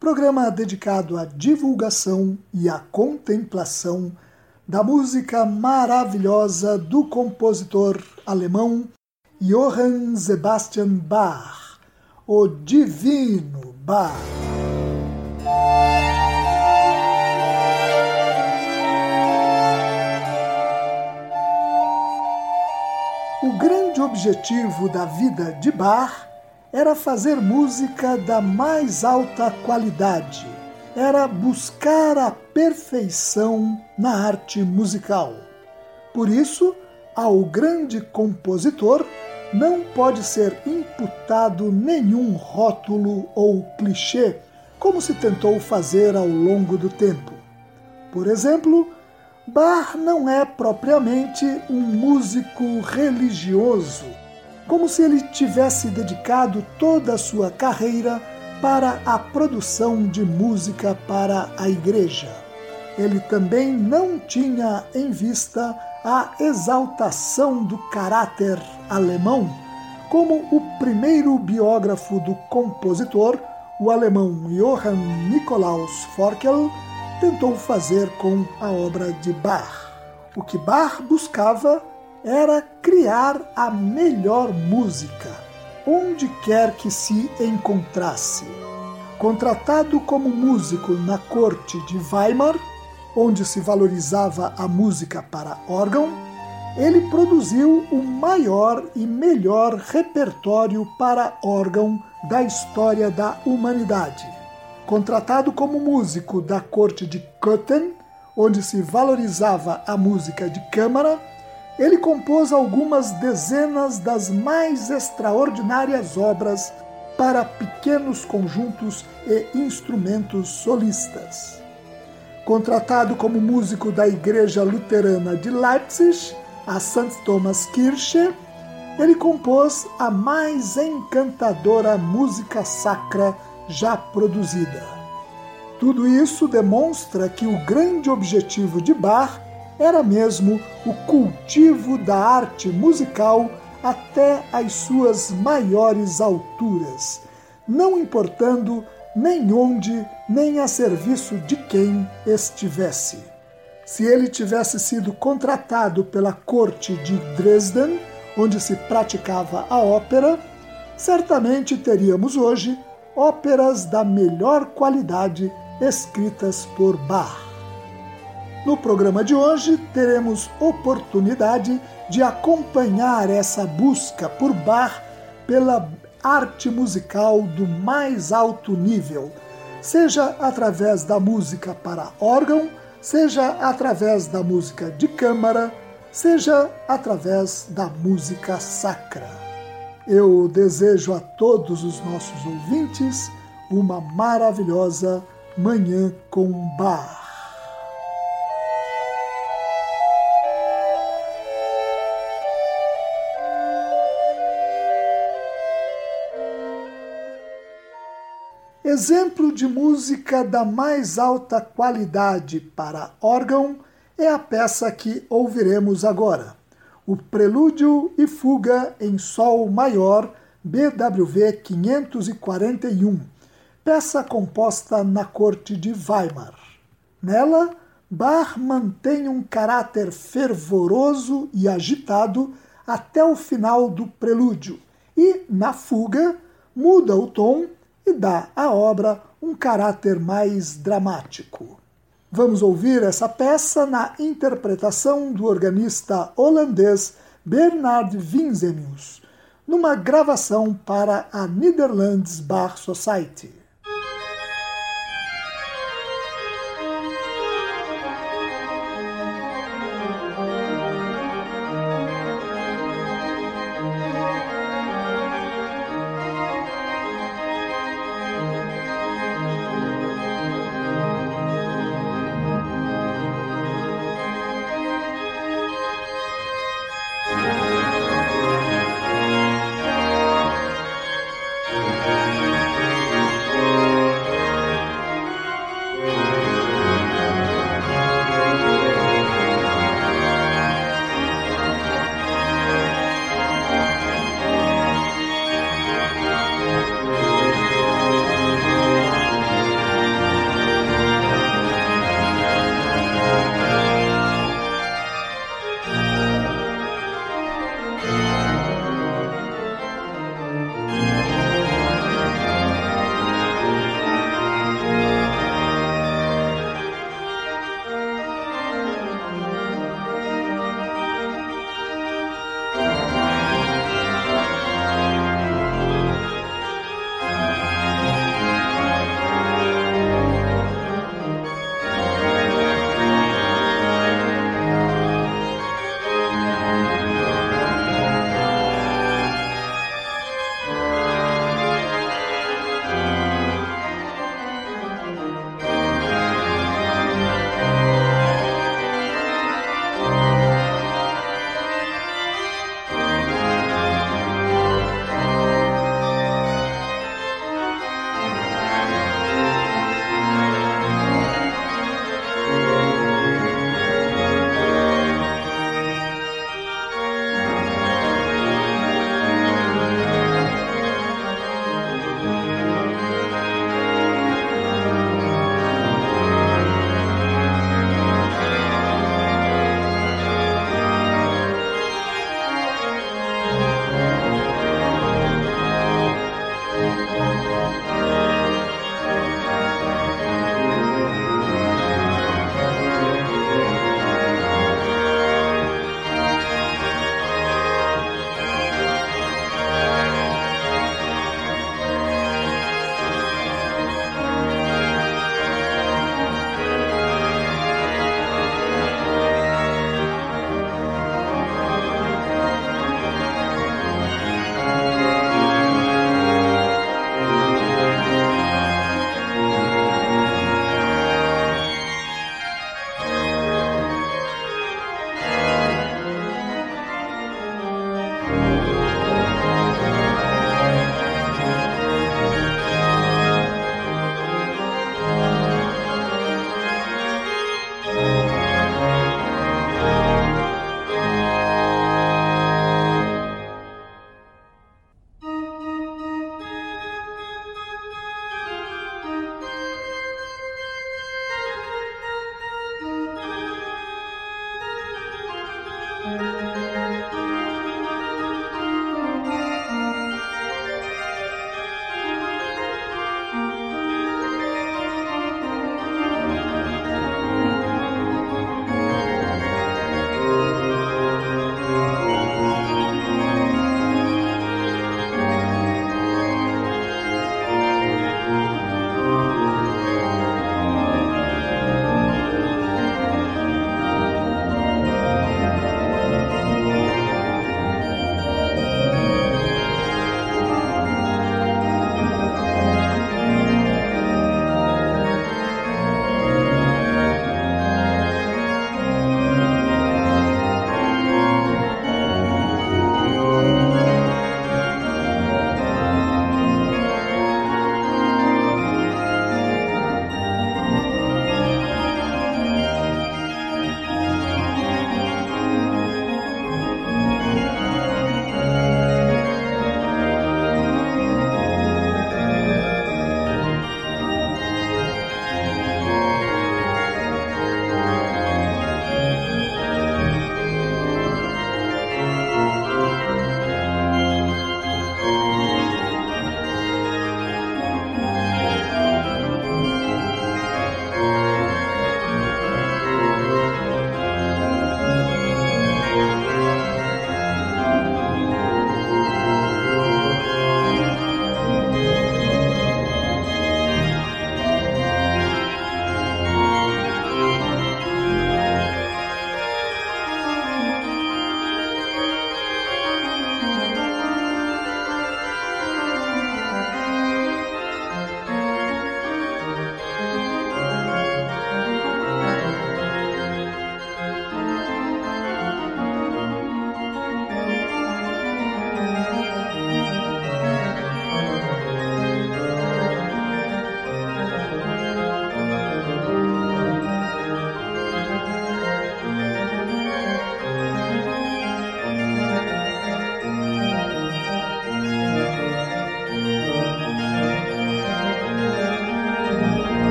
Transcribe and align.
programa 0.00 0.50
dedicado 0.50 1.18
à 1.18 1.26
divulgação 1.26 2.38
e 2.54 2.70
à 2.70 2.78
contemplação 2.78 4.10
da 4.66 4.82
música 4.82 5.44
maravilhosa 5.44 6.78
do 6.78 7.04
compositor 7.04 8.02
alemão 8.24 8.88
Johann 9.38 10.16
Sebastian 10.16 10.88
Bach, 10.88 11.78
o 12.26 12.48
Divino 12.48 13.74
Bach. 13.84 14.16
O 23.42 23.58
grande 23.58 24.00
objetivo 24.00 24.88
da 24.88 25.04
vida 25.04 25.52
de 25.60 25.70
Bach 25.70 26.29
era 26.72 26.94
fazer 26.94 27.36
música 27.36 28.16
da 28.16 28.40
mais 28.40 29.04
alta 29.04 29.50
qualidade, 29.64 30.46
era 30.94 31.26
buscar 31.26 32.16
a 32.16 32.30
perfeição 32.30 33.80
na 33.98 34.26
arte 34.26 34.62
musical. 34.62 35.34
Por 36.14 36.28
isso, 36.28 36.74
ao 37.14 37.40
grande 37.40 38.00
compositor 38.00 39.04
não 39.52 39.80
pode 39.80 40.22
ser 40.22 40.62
imputado 40.64 41.72
nenhum 41.72 42.34
rótulo 42.34 43.28
ou 43.34 43.64
clichê, 43.76 44.36
como 44.78 45.00
se 45.00 45.12
tentou 45.14 45.58
fazer 45.58 46.16
ao 46.16 46.26
longo 46.26 46.78
do 46.78 46.88
tempo. 46.88 47.32
Por 48.12 48.28
exemplo, 48.28 48.88
Bach 49.46 49.96
não 49.96 50.28
é 50.28 50.44
propriamente 50.44 51.44
um 51.68 51.80
músico 51.80 52.80
religioso 52.80 54.19
como 54.70 54.88
se 54.88 55.02
ele 55.02 55.20
tivesse 55.20 55.88
dedicado 55.88 56.64
toda 56.78 57.14
a 57.14 57.18
sua 57.18 57.50
carreira 57.50 58.22
para 58.62 59.02
a 59.04 59.18
produção 59.18 60.06
de 60.06 60.22
música 60.22 60.96
para 61.08 61.50
a 61.58 61.68
igreja. 61.68 62.32
Ele 62.96 63.18
também 63.18 63.72
não 63.72 64.20
tinha 64.20 64.84
em 64.94 65.10
vista 65.10 65.76
a 66.04 66.34
exaltação 66.38 67.64
do 67.64 67.76
caráter 67.90 68.62
alemão, 68.88 69.50
como 70.08 70.36
o 70.52 70.60
primeiro 70.78 71.36
biógrafo 71.36 72.20
do 72.20 72.36
compositor, 72.48 73.40
o 73.80 73.90
alemão 73.90 74.32
Johann 74.50 75.28
Nikolaus 75.30 76.04
Forkel, 76.14 76.70
tentou 77.20 77.56
fazer 77.56 78.08
com 78.18 78.46
a 78.60 78.70
obra 78.70 79.12
de 79.14 79.32
Bach. 79.32 79.90
O 80.36 80.44
que 80.44 80.56
Bach 80.58 81.02
buscava 81.02 81.89
era 82.24 82.62
criar 82.82 83.40
a 83.56 83.70
melhor 83.70 84.52
música, 84.52 85.30
onde 85.86 86.28
quer 86.44 86.74
que 86.76 86.90
se 86.90 87.30
encontrasse. 87.40 88.44
Contratado 89.18 90.00
como 90.00 90.28
músico 90.28 90.92
na 90.92 91.18
corte 91.18 91.78
de 91.86 91.98
Weimar, 92.12 92.56
onde 93.16 93.44
se 93.44 93.60
valorizava 93.60 94.54
a 94.56 94.68
música 94.68 95.22
para 95.22 95.58
órgão, 95.68 96.08
ele 96.76 97.08
produziu 97.10 97.86
o 97.90 98.02
maior 98.02 98.84
e 98.94 99.00
melhor 99.00 99.74
repertório 99.74 100.86
para 100.98 101.36
órgão 101.42 102.02
da 102.28 102.42
história 102.42 103.10
da 103.10 103.38
humanidade. 103.44 104.26
Contratado 104.86 105.52
como 105.52 105.80
músico 105.80 106.40
da 106.40 106.60
corte 106.60 107.06
de 107.06 107.18
Köthen, 107.42 107.92
onde 108.36 108.62
se 108.62 108.80
valorizava 108.80 109.82
a 109.86 109.96
música 109.96 110.48
de 110.48 110.60
câmara, 110.70 111.18
ele 111.80 111.96
compôs 111.96 112.52
algumas 112.52 113.10
dezenas 113.12 113.98
das 113.98 114.28
mais 114.28 114.90
extraordinárias 114.90 116.18
obras 116.18 116.70
para 117.16 117.42
pequenos 117.42 118.22
conjuntos 118.22 119.06
e 119.26 119.46
instrumentos 119.58 120.50
solistas. 120.50 121.62
Contratado 122.44 123.16
como 123.16 123.40
músico 123.40 123.90
da 123.90 124.06
Igreja 124.06 124.62
Luterana 124.62 125.34
de 125.34 125.50
Leipzig, 125.50 126.36
a 126.66 126.78
St. 126.78 127.16
Thomas 127.24 127.64
Kirche, 127.66 128.30
ele 128.98 129.14
compôs 129.14 129.86
a 129.98 130.10
mais 130.10 130.76
encantadora 130.76 131.96
música 131.96 132.62
sacra 132.62 133.34
já 133.68 133.96
produzida. 133.96 134.86
Tudo 135.78 136.06
isso 136.06 136.46
demonstra 136.46 137.26
que 137.26 137.46
o 137.46 137.64
grande 137.64 138.10
objetivo 138.10 138.82
de 138.82 138.92
Bach 138.92 139.40
era 139.80 140.02
mesmo 140.02 140.60
o 140.84 140.92
cultivo 141.06 141.96
da 141.96 142.16
arte 142.16 142.68
musical 142.68 143.50
até 143.82 144.44
as 144.52 144.74
suas 144.74 145.30
maiores 145.30 146.20
alturas, 146.20 147.22
não 147.66 147.98
importando 147.98 148.84
nem 149.16 149.50
onde 149.52 150.06
nem 150.28 150.60
a 150.60 150.68
serviço 150.68 151.38
de 151.38 151.56
quem 151.56 152.08
estivesse. 152.26 153.18
Se 153.86 154.04
ele 154.04 154.28
tivesse 154.28 154.78
sido 154.78 155.12
contratado 155.14 156.04
pela 156.04 156.32
corte 156.32 156.94
de 156.98 157.16
Dresden, 157.36 157.98
onde 158.36 158.60
se 158.60 158.76
praticava 158.76 159.66
a 159.68 159.78
ópera, 159.78 160.38
certamente 160.96 161.76
teríamos 161.76 162.36
hoje 162.36 162.78
óperas 163.16 163.86
da 163.86 164.04
melhor 164.04 164.66
qualidade 164.66 165.50
escritas 165.80 166.66
por 166.76 166.96
Bach. 167.08 167.49
No 168.64 168.76
programa 168.76 169.24
de 169.24 169.34
hoje, 169.34 169.78
teremos 169.94 170.50
oportunidade 170.60 171.80
de 172.10 172.22
acompanhar 172.22 173.30
essa 173.30 173.66
busca 173.66 174.28
por 174.28 174.52
Bach 174.52 175.00
pela 175.46 175.90
arte 176.22 176.68
musical 176.68 177.40
do 177.42 177.66
mais 177.66 178.32
alto 178.32 178.72
nível, 178.72 179.32
seja 179.80 180.36
através 180.38 181.04
da 181.04 181.18
música 181.18 181.74
para 181.74 182.10
órgão, 182.20 182.68
seja 183.00 183.48
através 183.60 184.26
da 184.26 184.42
música 184.42 184.90
de 184.90 185.08
câmara, 185.08 185.72
seja 186.12 186.70
através 186.86 187.66
da 187.70 187.86
música 187.86 188.60
sacra. 188.60 189.30
Eu 190.06 190.48
desejo 190.48 191.14
a 191.14 191.20
todos 191.20 191.82
os 191.82 192.04
nossos 192.04 192.44
ouvintes 192.44 193.30
uma 193.70 194.00
maravilhosa 194.00 195.22
Manhã 195.56 196.12
com 196.30 196.50
Bar. 196.76 197.19
Exemplo 208.92 209.52
de 209.52 209.68
música 209.68 210.42
da 210.42 210.64
mais 210.64 211.16
alta 211.16 211.60
qualidade 211.60 212.58
para 212.58 213.14
órgão 213.20 213.76
é 214.18 214.26
a 214.26 214.36
peça 214.36 214.90
que 214.90 215.24
ouviremos 215.30 216.04
agora, 216.04 216.56
o 217.06 217.16
Prelúdio 217.16 218.12
e 218.18 218.26
Fuga 218.26 218.96
em 219.00 219.16
Sol 219.16 219.70
Maior, 219.70 220.34
BWV 220.64 221.52
541, 221.62 223.20
peça 223.84 224.24
composta 224.24 225.04
na 225.04 225.24
corte 225.24 225.76
de 225.76 225.92
Weimar. 225.92 226.58
Nela, 227.22 227.70
Bach 228.10 228.58
mantém 228.58 229.28
um 229.28 229.40
caráter 229.40 230.10
fervoroso 230.10 231.48
e 231.54 231.68
agitado 231.68 232.52
até 232.84 233.22
o 233.22 233.36
final 233.36 233.88
do 233.88 234.08
prelúdio. 234.08 234.80
E, 235.16 235.42
na 235.48 235.72
fuga, 235.72 236.34
muda 236.74 237.14
o 237.14 237.28
tom 237.28 237.66
e 238.10 238.12
dá 238.12 238.48
à 238.54 238.70
obra 238.70 239.22
um 239.40 239.54
caráter 239.54 240.18
mais 240.18 240.76
dramático. 240.76 241.78
Vamos 242.30 242.62
ouvir 242.62 243.02
essa 243.02 243.28
peça 243.28 243.86
na 243.86 244.14
interpretação 244.18 245.32
do 245.32 245.46
organista 245.46 246.32
holandês 246.36 247.14
Bernard 247.44 248.16
Winsemius, 248.16 249.22
numa 249.66 249.94
gravação 249.94 250.74
para 250.74 251.28
a 251.32 251.46
Netherlands 251.46 252.40
Bar 252.40 252.76
Society. 252.76 253.59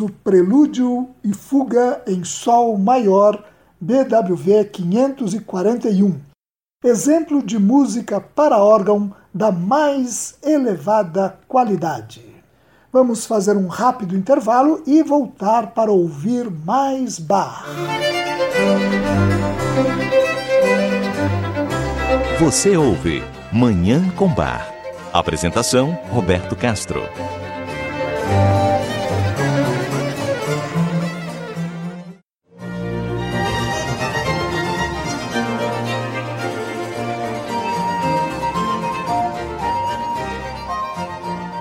O 0.00 0.08
Prelúdio 0.08 1.08
e 1.22 1.32
Fuga 1.32 2.02
em 2.06 2.24
Sol 2.24 2.76
Maior, 2.78 3.44
BWV 3.80 4.64
541, 4.66 6.20
exemplo 6.84 7.42
de 7.42 7.58
música 7.58 8.20
para 8.20 8.58
órgão 8.58 9.14
da 9.32 9.52
mais 9.52 10.36
elevada 10.42 11.38
qualidade. 11.46 12.24
Vamos 12.92 13.24
fazer 13.24 13.56
um 13.56 13.68
rápido 13.68 14.16
intervalo 14.16 14.82
e 14.86 15.02
voltar 15.02 15.68
para 15.68 15.92
ouvir 15.92 16.50
mais 16.50 17.18
Bach. 17.18 17.64
Você 22.40 22.76
ouve 22.76 23.22
Manhã 23.52 24.10
com 24.16 24.28
Bar. 24.28 24.72
Apresentação 25.12 25.98
Roberto 26.10 26.56
Castro. 26.56 27.02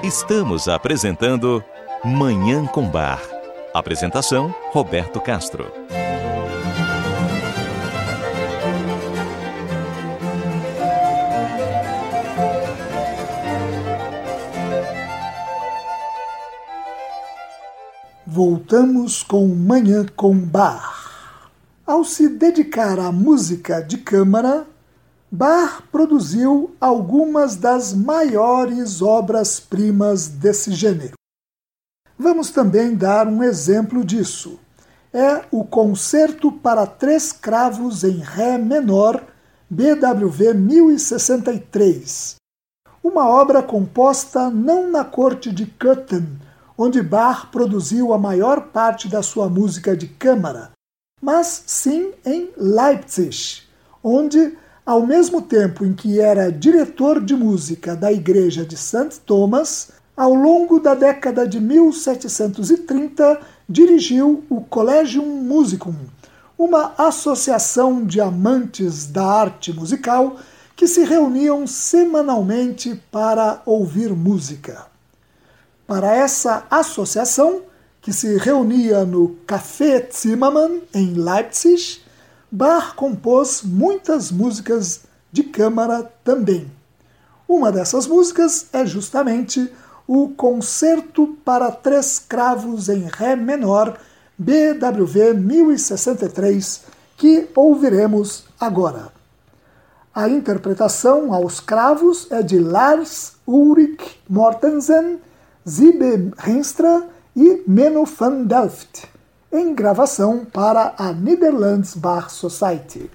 Estamos 0.10 0.68
apresentando 0.68 1.64
Manhã 2.04 2.66
com 2.66 2.90
Bar. 2.90 3.22
Apresentação 3.72 4.52
Roberto 4.72 5.22
Castro. 5.22 5.72
Voltamos 18.26 19.22
com 19.22 19.48
Manhã 19.48 20.08
com 20.16 20.36
Bar. 20.36 21.06
Ao 21.86 22.04
se 22.04 22.28
dedicar 22.28 22.98
à 22.98 23.12
música 23.12 23.80
de 23.80 24.00
câmara, 24.00 24.66
Bach 25.32 25.84
produziu 25.92 26.76
algumas 26.82 27.56
das 27.56 27.94
maiores 27.94 29.02
obras-primas 29.02 30.28
desse 30.28 30.72
gênero. 30.72 31.14
Vamos 32.18 32.50
também 32.50 32.96
dar 32.96 33.28
um 33.28 33.44
exemplo 33.44 34.04
disso. 34.04 34.60
É 35.14 35.46
o 35.52 35.64
Concerto 35.64 36.52
para 36.52 36.86
Três 36.88 37.32
Cravos 37.32 38.04
em 38.04 38.18
Ré 38.18 38.58
menor, 38.58 39.24
BWV 39.70 40.56
1063, 40.56 42.36
uma 43.04 43.28
obra 43.28 43.62
composta 43.62 44.50
não 44.50 44.90
na 44.92 45.06
corte 45.06 45.52
de 45.52 45.68
Köthen, 45.68 46.40
onde 46.78 47.04
Bach 47.04 47.48
produziu 47.52 48.14
a 48.14 48.18
maior 48.18 48.62
parte 48.70 49.08
da 49.08 49.22
sua 49.22 49.48
música 49.48 49.96
de 49.96 50.08
câmara, 50.08 50.72
mas 51.22 51.64
sim 51.68 52.14
em 52.26 52.50
Leipzig, 52.58 53.62
onde, 54.04 54.58
ao 54.86 55.06
mesmo 55.06 55.42
tempo 55.42 55.86
em 55.86 55.94
que 55.94 56.20
era 56.20 56.52
diretor 56.52 57.24
de 57.24 57.36
música 57.36 57.96
da 57.96 58.12
igreja 58.12 58.66
de 58.66 58.76
St. 58.76 59.22
Thomas, 59.26 59.92
ao 60.16 60.34
longo 60.34 60.80
da 60.80 60.94
década 60.94 61.48
de 61.48 61.60
1730 61.60 63.40
dirigiu 63.68 64.44
o 64.50 64.62
Collegium 64.62 65.26
Musicum, 65.26 65.96
uma 66.58 66.94
associação 66.98 68.04
de 68.06 68.20
amantes 68.20 69.06
da 69.06 69.24
arte 69.24 69.72
musical 69.72 70.38
que 70.76 70.88
se 70.88 71.04
reuniam 71.04 71.68
semanalmente 71.68 73.02
para 73.12 73.62
ouvir 73.66 74.10
música. 74.10 74.88
Para 75.86 76.16
essa 76.16 76.66
associação, 76.70 77.64
que 78.02 78.14
se 78.14 78.38
reunia 78.38 79.06
no 79.06 79.36
Café 79.46 80.08
Zimmermann, 80.12 80.82
em 80.94 81.14
Leipzig, 81.14 82.02
Bach 82.52 82.96
compôs 82.96 83.62
muitas 83.64 84.32
músicas 84.32 85.02
de 85.32 85.44
câmara 85.44 86.12
também. 86.24 86.70
Uma 87.48 87.72
dessas 87.72 88.08
músicas 88.08 88.68
é 88.74 88.86
justamente 88.86 89.72
o 90.08 90.30
Concerto 90.30 91.38
para 91.46 91.72
Três 91.72 92.18
Cravos 92.18 92.90
em 92.90 93.08
Ré 93.12 93.36
menor, 93.36 93.98
BWV 94.38 95.34
1063, 95.36 96.82
que 97.16 97.48
ouviremos 97.56 98.46
agora. 98.60 99.10
A 100.14 100.28
interpretação 100.28 101.34
aos 101.34 101.60
cravos 101.60 102.28
é 102.32 102.42
de 102.42 102.58
Lars 102.58 103.34
Ulrich 103.48 104.20
Mortensen 104.28 105.20
Zibe 105.68 106.32
Renstra 106.38 107.08
e 107.36 107.62
Menno 107.68 108.06
van 108.06 108.44
Delft, 108.44 109.08
em 109.52 109.74
gravação 109.74 110.46
para 110.46 110.94
a 110.98 111.12
Netherlands 111.12 111.96
Bar 111.96 112.30
Society. 112.30 113.10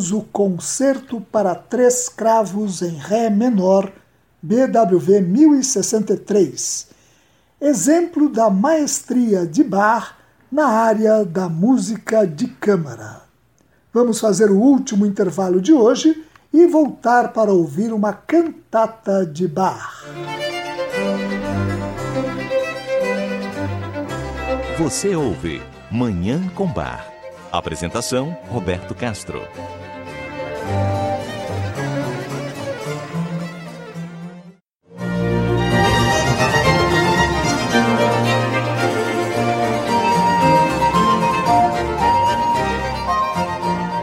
Ouvimos 0.00 0.12
o 0.12 0.22
Concerto 0.22 1.20
para 1.20 1.54
Três 1.54 2.08
Cravos 2.08 2.80
em 2.80 2.96
Ré 2.96 3.28
menor, 3.28 3.92
BWV 4.40 5.20
1063, 5.20 6.88
exemplo 7.60 8.30
da 8.30 8.48
maestria 8.48 9.46
de 9.46 9.62
Bach 9.62 10.14
na 10.50 10.66
área 10.66 11.24
da 11.24 11.48
música 11.48 12.26
de 12.26 12.46
câmara. 12.46 13.22
Vamos 13.92 14.18
fazer 14.18 14.50
o 14.50 14.58
último 14.58 15.04
intervalo 15.04 15.60
de 15.60 15.72
hoje 15.72 16.24
e 16.52 16.66
voltar 16.66 17.32
para 17.32 17.52
ouvir 17.52 17.92
uma 17.92 18.12
cantata 18.12 19.26
de 19.26 19.46
Bach. 19.46 20.04
Você 24.78 25.14
ouve 25.14 25.60
Manhã 25.90 26.40
com 26.54 26.66
Bar. 26.66 27.06
Apresentação: 27.52 28.36
Roberto 28.48 28.94
Castro. 28.94 29.42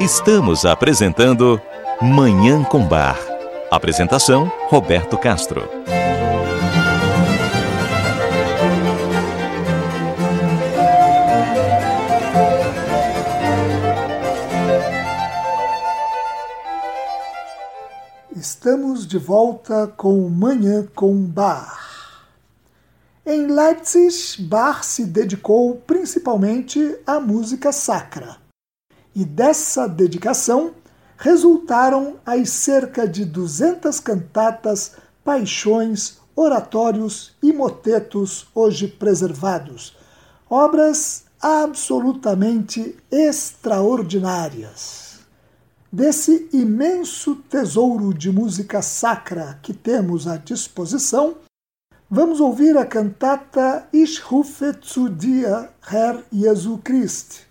Estamos 0.07 0.63
apresentando 0.63 1.61
Manhã 2.01 2.63
com 2.63 2.81
Bar. 2.87 3.19
Apresentação: 3.69 4.49
Roberto 4.69 5.17
Castro. 5.17 5.69
De 19.07 19.17
volta 19.17 19.87
com 19.95 20.29
Manhã 20.29 20.85
com 20.93 21.15
Bar. 21.23 21.87
Em 23.25 23.47
Leipzig, 23.47 24.43
Bach 24.43 24.83
se 24.83 25.05
dedicou 25.05 25.75
principalmente 25.87 26.97
à 27.05 27.19
música 27.19 27.71
sacra. 27.71 28.35
E 29.15 29.23
dessa 29.23 29.87
dedicação 29.87 30.73
resultaram 31.17 32.17
as 32.25 32.49
cerca 32.49 33.07
de 33.07 33.23
200 33.23 33.99
cantatas, 34.01 34.91
paixões, 35.23 36.17
oratórios 36.35 37.35
e 37.41 37.53
motetos 37.53 38.47
hoje 38.53 38.87
preservados, 38.87 39.95
obras 40.49 41.23
absolutamente 41.41 42.97
extraordinárias. 43.09 45.06
Desse 45.91 46.49
imenso 46.51 47.35
tesouro 47.49 48.13
de 48.13 48.29
música 48.29 48.81
sacra 48.81 49.57
que 49.63 49.73
temos 49.73 50.27
à 50.27 50.35
disposição, 50.35 51.35
vamos 52.11 52.41
ouvir 52.41 52.77
a 52.77 52.85
cantata 52.85 53.87
Ich 53.93 54.19
rufe 54.21 54.73
zu 54.83 55.07
dir, 55.07 55.69
Herr 55.89 56.25
Jesu 56.29 56.77
Christ. 56.83 57.47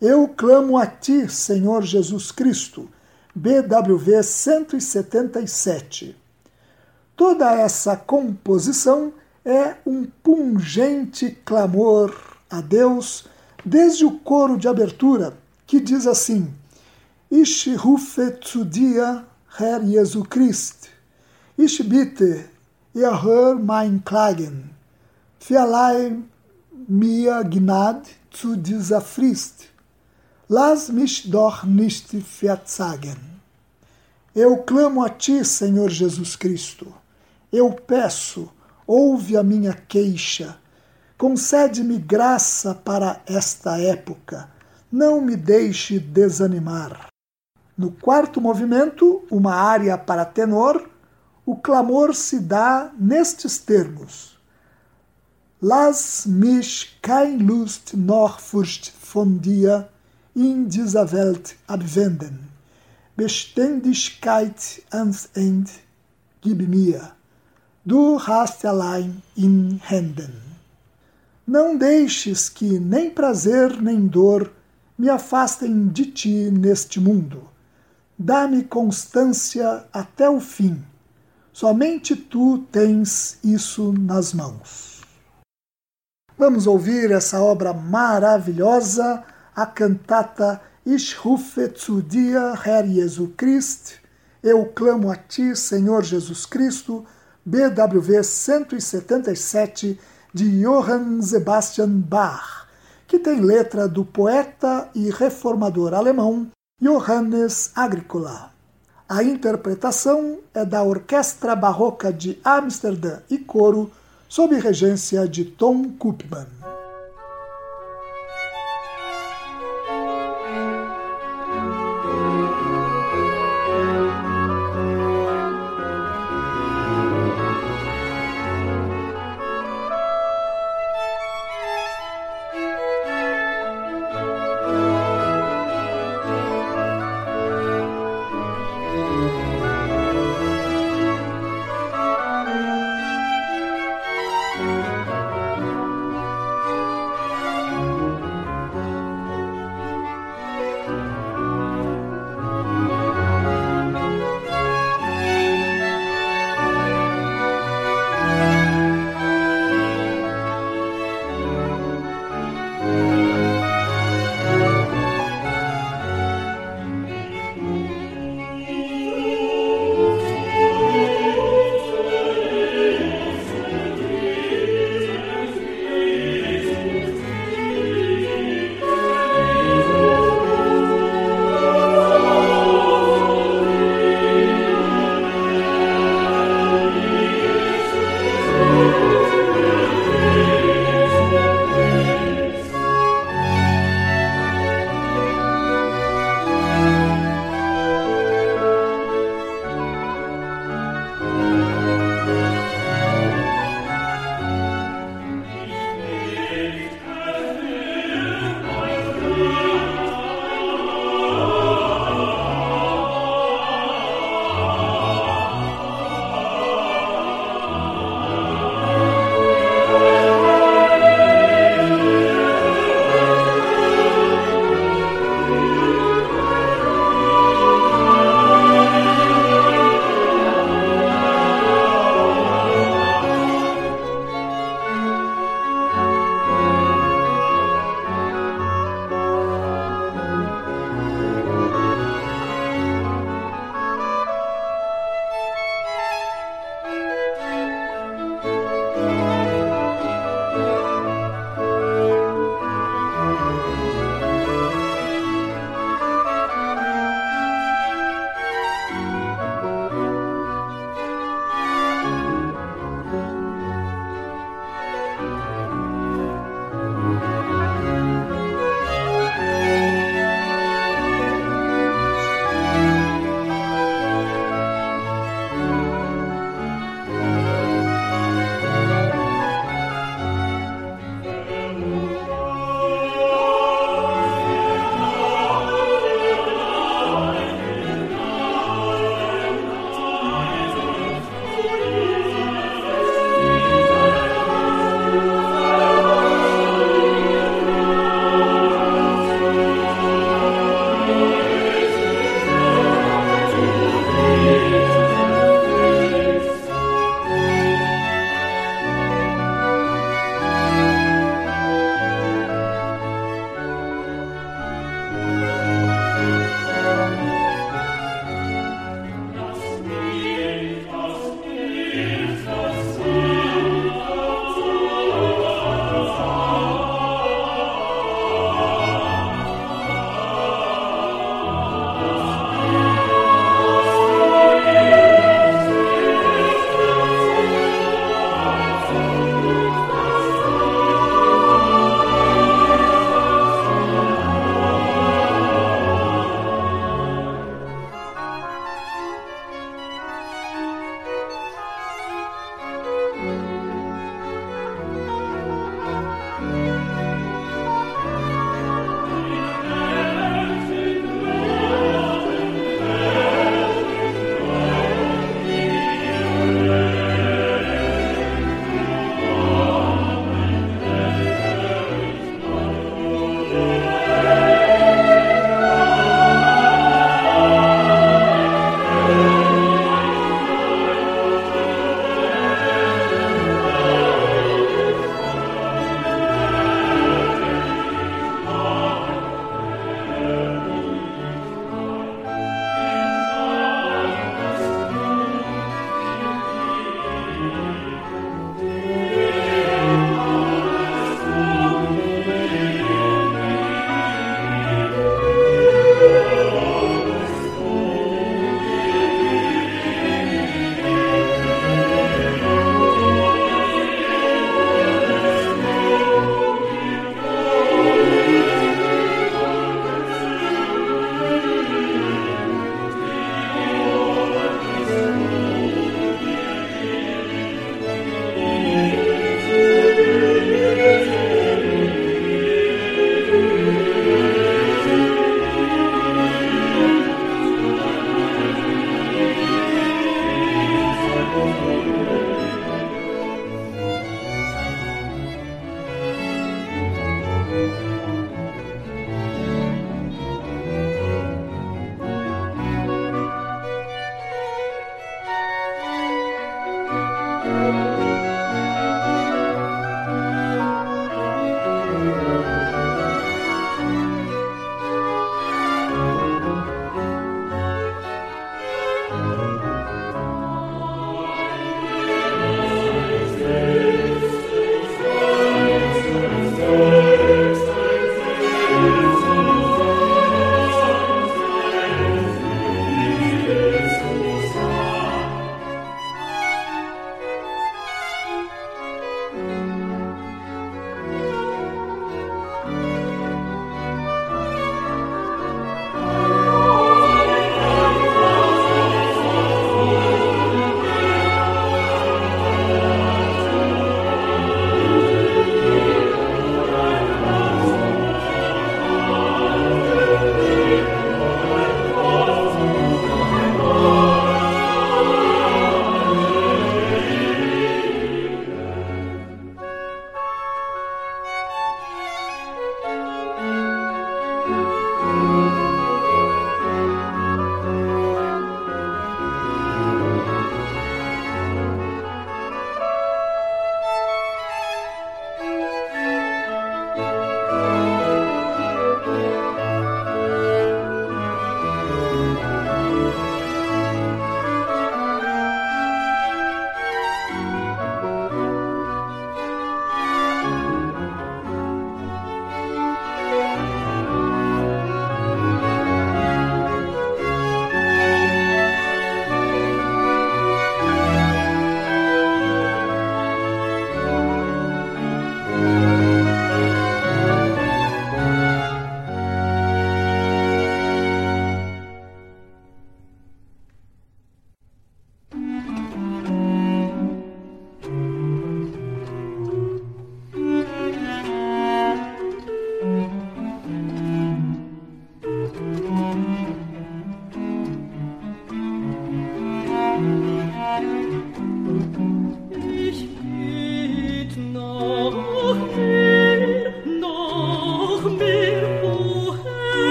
Eu 0.00 0.26
clamo 0.26 0.78
a 0.78 0.86
ti, 0.86 1.28
Senhor 1.30 1.82
Jesus 1.82 2.32
Cristo, 2.32 2.88
BWV 3.34 4.22
177. 4.22 6.16
Toda 7.14 7.52
essa 7.52 7.94
composição 7.94 9.12
é 9.44 9.74
um 9.84 10.06
pungente 10.22 11.36
clamor 11.44 12.38
a 12.48 12.62
Deus 12.62 13.26
desde 13.62 14.06
o 14.06 14.12
coro 14.12 14.56
de 14.56 14.66
abertura, 14.66 15.36
que 15.66 15.78
diz 15.78 16.06
assim: 16.06 16.50
Ich 17.28 17.68
rufe 17.84 18.38
zu 18.40 18.64
dir, 18.64 19.24
Herr 19.56 19.82
Jesu 19.82 20.22
Christ. 20.22 20.88
Ich 21.56 21.76
bitte, 21.88 22.44
erhör 22.94 23.56
mein 23.56 24.04
Klagen. 24.04 24.70
Verleih 25.40 26.12
mir 26.86 27.42
Gnade 27.42 28.08
zu 28.30 28.54
dieser 28.54 29.00
Frist. 29.00 29.64
Lass 30.48 30.92
mich 30.92 31.28
doch 31.28 31.64
nicht 31.64 32.10
verzagen. 32.10 33.40
Eu 34.32 34.58
clamo 34.58 35.02
a 35.02 35.08
ti, 35.08 35.44
Senhor 35.44 35.88
Jesus 35.88 36.38
Cristo. 36.38 36.94
Eu 37.50 37.72
peço, 37.72 38.48
ouve 38.86 39.36
a 39.36 39.42
minha 39.42 39.72
queixa. 39.72 40.58
Concede-me 41.18 41.98
graça 41.98 42.72
para 42.72 43.20
esta 43.26 43.78
época. 43.78 44.48
Não 44.92 45.20
me 45.20 45.34
deixe 45.34 45.98
desanimar. 45.98 47.08
No 47.78 47.90
quarto 47.92 48.40
movimento, 48.40 49.22
uma 49.30 49.54
área 49.54 49.98
para 49.98 50.24
tenor, 50.24 50.88
o 51.44 51.54
clamor 51.56 52.14
se 52.14 52.40
dá 52.40 52.90
nestes 52.98 53.58
termos: 53.58 54.38
Lass 55.60 56.24
mich 56.24 56.98
kein 57.02 57.38
Lust 57.40 57.92
noch 57.94 58.40
Furcht 58.40 58.94
von 59.02 59.42
dir 59.42 59.90
in 60.34 60.70
dieser 60.70 61.12
Welt 61.12 61.56
abwenden. 61.66 62.48
Beständigkeit 63.14 64.82
ans 64.90 65.28
Ende 65.34 65.70
gib 66.40 66.66
mir. 66.66 67.12
Du 67.84 68.18
hast 68.18 68.64
allein 68.64 69.22
in 69.36 69.82
Händen. 69.82 70.32
Não 71.46 71.76
deixes 71.76 72.48
que 72.48 72.80
nem 72.80 73.10
prazer 73.10 73.82
nem 73.82 74.06
dor 74.06 74.50
me 74.96 75.10
afastem 75.10 75.88
de 75.88 76.06
ti 76.06 76.50
neste 76.50 76.98
mundo 76.98 77.55
Dá-me 78.18 78.64
constância 78.64 79.84
até 79.92 80.30
o 80.30 80.40
fim. 80.40 80.82
Somente 81.52 82.16
tu 82.16 82.64
tens 82.72 83.38
isso 83.44 83.92
nas 83.92 84.32
mãos. 84.32 85.02
Vamos 86.38 86.66
ouvir 86.66 87.10
essa 87.10 87.42
obra 87.42 87.74
maravilhosa, 87.74 89.22
a 89.54 89.66
cantata 89.66 90.62
Ich 90.86 91.14
rufe 91.16 91.68
zu 91.76 92.00
dir, 92.00 92.40
Herr 92.64 92.86
Jesu 92.86 93.34
Christ. 93.36 93.96
Eu 94.42 94.64
clamo 94.64 95.10
a 95.10 95.16
ti, 95.16 95.54
Senhor 95.54 96.02
Jesus 96.02 96.46
Cristo, 96.46 97.04
BWV 97.44 98.22
177 98.22 100.00
de 100.32 100.62
Johann 100.62 101.20
Sebastian 101.20 102.00
Bach, 102.00 102.66
que 103.06 103.18
tem 103.18 103.40
letra 103.40 103.86
do 103.86 104.06
poeta 104.06 104.88
e 104.94 105.10
reformador 105.10 105.92
alemão 105.92 106.50
Johannes 106.78 107.72
Agricola. 107.74 108.52
A 109.08 109.22
interpretação 109.22 110.40
é 110.52 110.62
da 110.62 110.82
Orquestra 110.82 111.56
Barroca 111.56 112.12
de 112.12 112.38
Amsterdã 112.44 113.20
e 113.30 113.38
coro, 113.38 113.90
sob 114.28 114.54
regência 114.58 115.26
de 115.26 115.46
Tom 115.46 115.92
Koopman. 115.92 116.46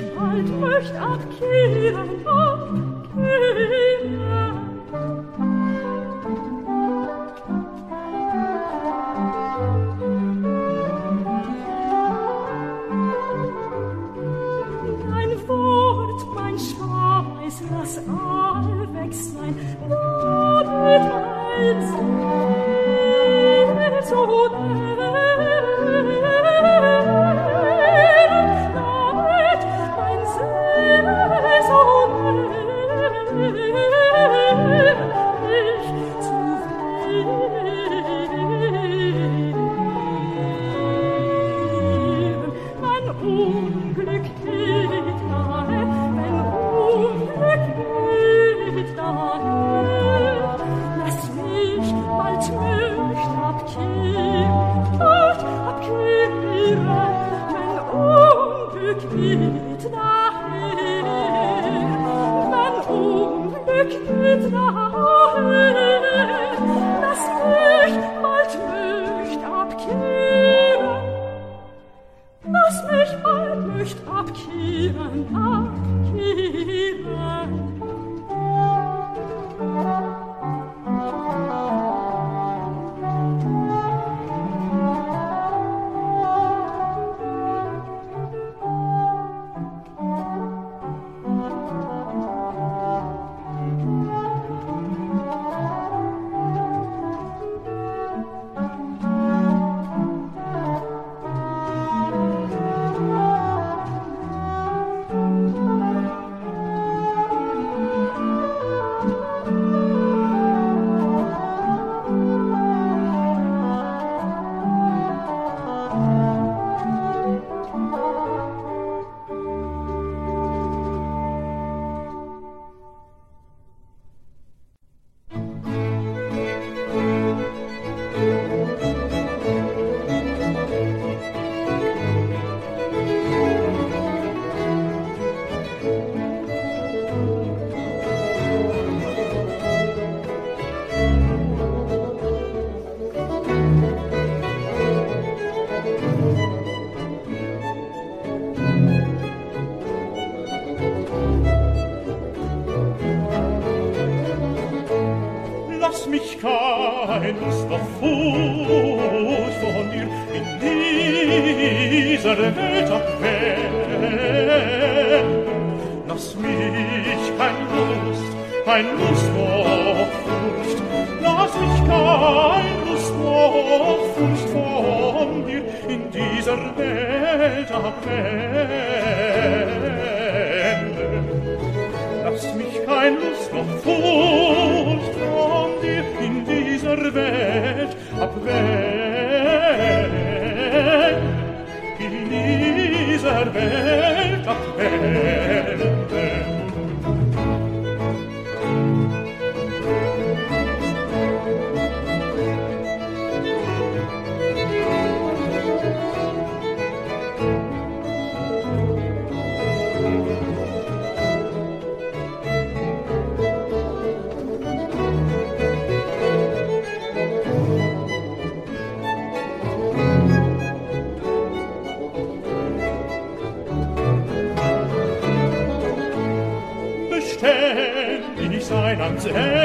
ich 0.00 0.14
bald 0.14 0.60
möcht 0.60 0.94
abkehren, 0.94 2.26
abkehren. 2.26 3.00
Dein 15.10 15.48
Wort, 15.48 16.26
mein 16.34 16.58
Schweiß, 16.58 17.62
lass 17.70 17.98
allweg 17.98 19.12
sein, 19.12 19.54
Wort 19.88 20.68
mit 21.60 22.19
Hey. 229.22 229.59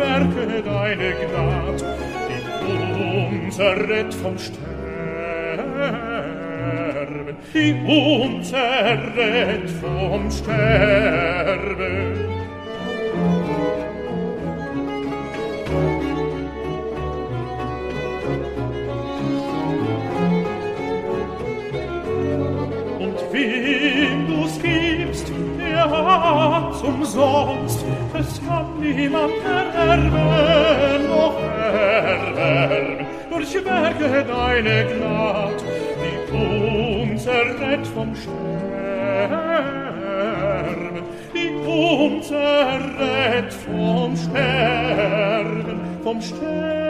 Werke 0.00 0.62
deine 0.62 1.12
Gnad, 1.12 1.84
die 2.62 3.44
uns 3.44 3.58
errett 3.58 4.14
vom 4.14 4.38
Sterben, 4.38 4.56
die 7.52 7.74
uns 7.86 8.50
errett 8.52 9.68
vom 9.68 10.30
Sterben. 10.30 11.80
Und 22.98 23.18
wem 23.32 24.26
du's 24.28 24.58
gibst, 24.62 25.30
der 25.58 25.90
hat's 25.90 26.82
umsonst. 26.82 27.84
Es 28.20 28.38
kann 28.46 28.78
niemand 28.78 29.32
erwerben, 29.42 31.08
noch 31.08 31.40
erwerben, 31.40 33.06
durch 33.30 33.52
deine 33.64 34.84
Gnad, 34.84 35.58
die 36.02 36.16
uns 36.30 37.24
errett 37.24 37.86
vom 37.86 38.14
Sterben, 38.14 38.36
die 41.32 41.48
uns 41.66 42.30
errett 42.30 43.52
vom 43.54 44.14
Sterben, 44.14 45.80
vom 46.02 46.20
Sterben 46.20 46.89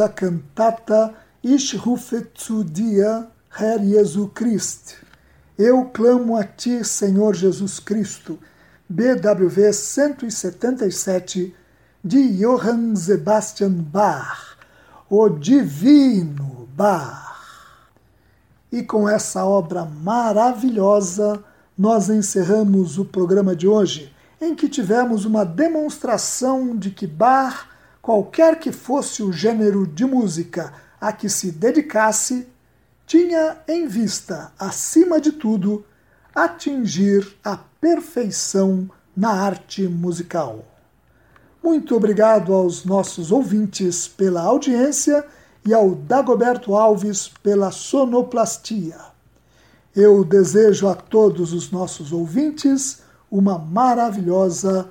a 0.00 0.08
cantata 0.08 1.14
Ich 1.42 1.74
rufe 1.74 2.28
zu 2.34 2.62
dir, 2.64 3.26
Herr 3.50 3.78
Jesu 3.80 4.28
Christ. 4.28 4.96
Eu 5.58 5.86
clamo 5.86 6.36
a 6.36 6.44
ti, 6.44 6.84
Senhor 6.84 7.34
Jesus 7.34 7.80
Cristo. 7.80 8.38
BWV 8.88 9.72
177 9.72 11.54
de 12.04 12.36
Johann 12.38 12.94
Sebastian 12.94 13.70
Bach, 13.70 14.56
o 15.08 15.28
Divino 15.28 16.68
Bach. 16.76 17.32
E 18.70 18.82
com 18.82 19.08
essa 19.08 19.44
obra 19.44 19.84
maravilhosa, 19.84 21.42
nós 21.76 22.10
encerramos 22.10 22.98
o 22.98 23.04
programa 23.04 23.56
de 23.56 23.66
hoje, 23.66 24.14
em 24.40 24.54
que 24.54 24.68
tivemos 24.68 25.24
uma 25.24 25.44
demonstração 25.44 26.76
de 26.76 26.90
que 26.90 27.06
Bach, 27.06 27.66
qualquer 28.02 28.58
que 28.58 28.72
fosse 28.72 29.22
o 29.22 29.32
gênero 29.32 29.86
de 29.86 30.04
música 30.04 30.74
a 31.00 31.12
que 31.12 31.28
se 31.28 31.52
dedicasse, 31.52 32.48
tinha 33.06 33.58
em 33.68 33.86
vista, 33.86 34.52
acima 34.58 35.20
de 35.20 35.30
tudo, 35.32 35.84
atingir 36.34 37.36
a 37.44 37.56
perfeição 37.56 38.90
na 39.16 39.30
arte 39.30 39.86
musical. 39.86 40.64
Muito 41.62 41.94
obrigado 41.94 42.52
aos 42.52 42.84
nossos 42.84 43.30
ouvintes 43.30 44.08
pela 44.08 44.42
audiência 44.42 45.24
e 45.64 45.72
ao 45.72 45.94
Dagoberto 45.94 46.74
Alves 46.74 47.28
pela 47.42 47.70
sonoplastia. 47.70 48.96
Eu 49.94 50.24
desejo 50.24 50.88
a 50.88 50.94
todos 50.94 51.52
os 51.52 51.70
nossos 51.70 52.12
ouvintes 52.12 53.02
uma 53.30 53.58
maravilhosa 53.58 54.90